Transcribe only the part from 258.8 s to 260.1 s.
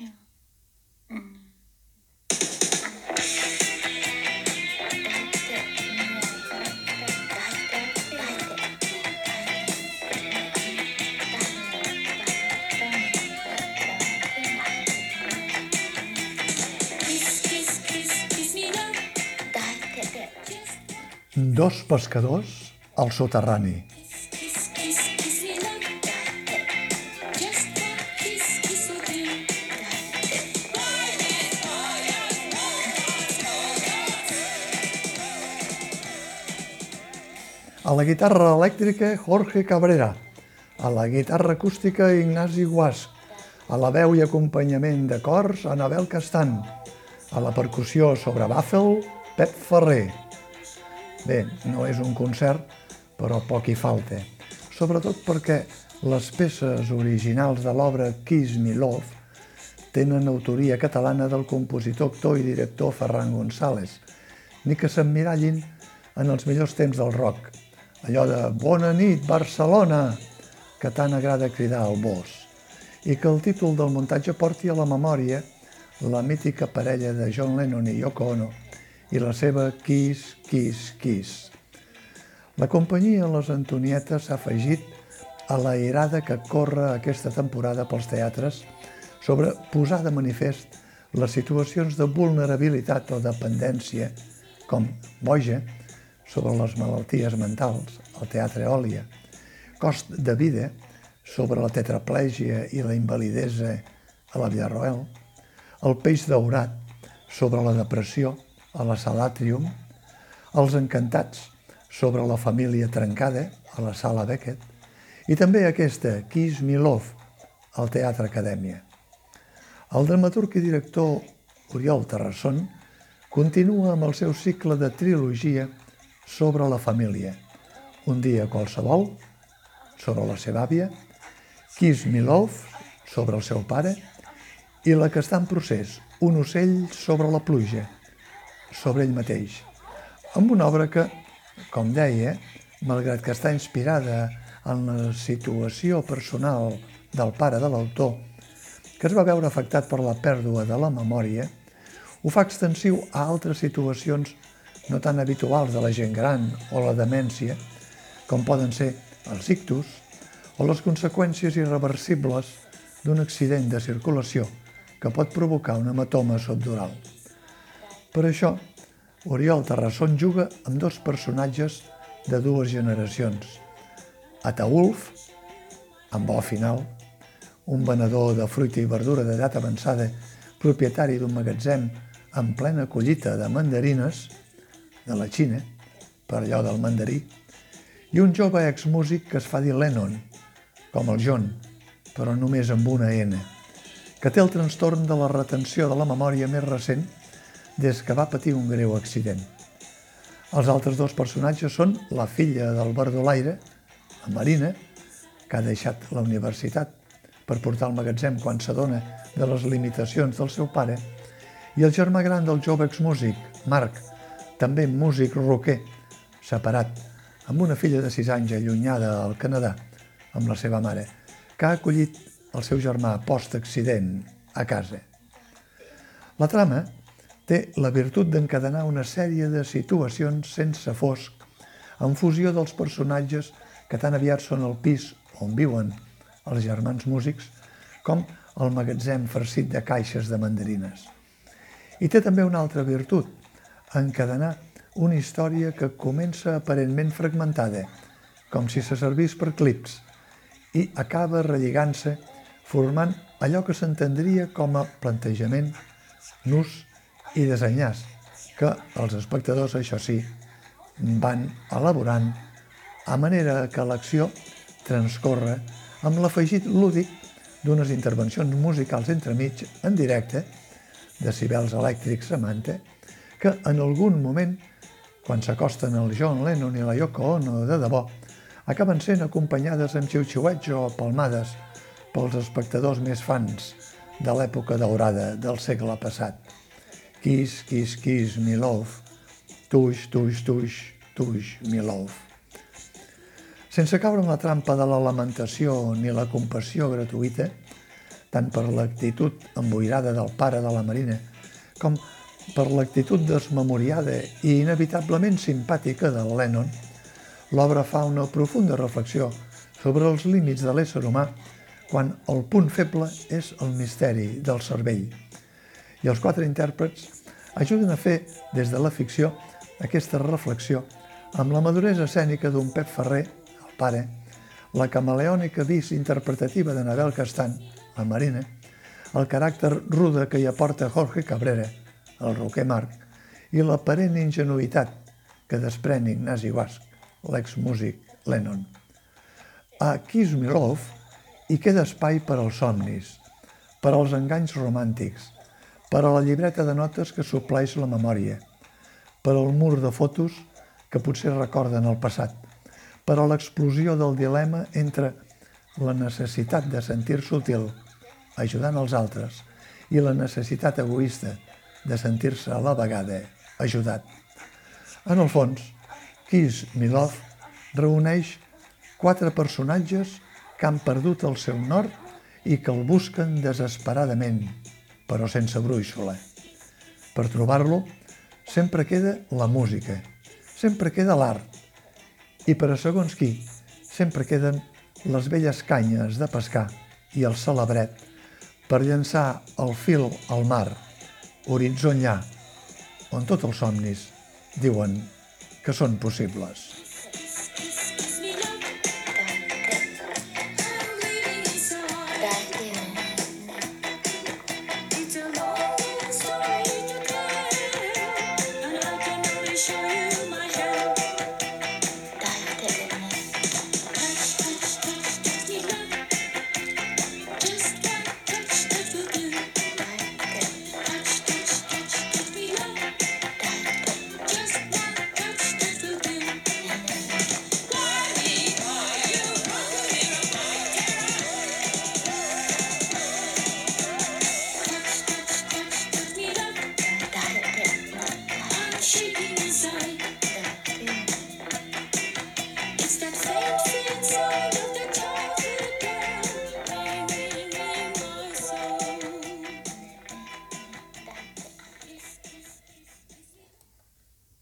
els espectadors, això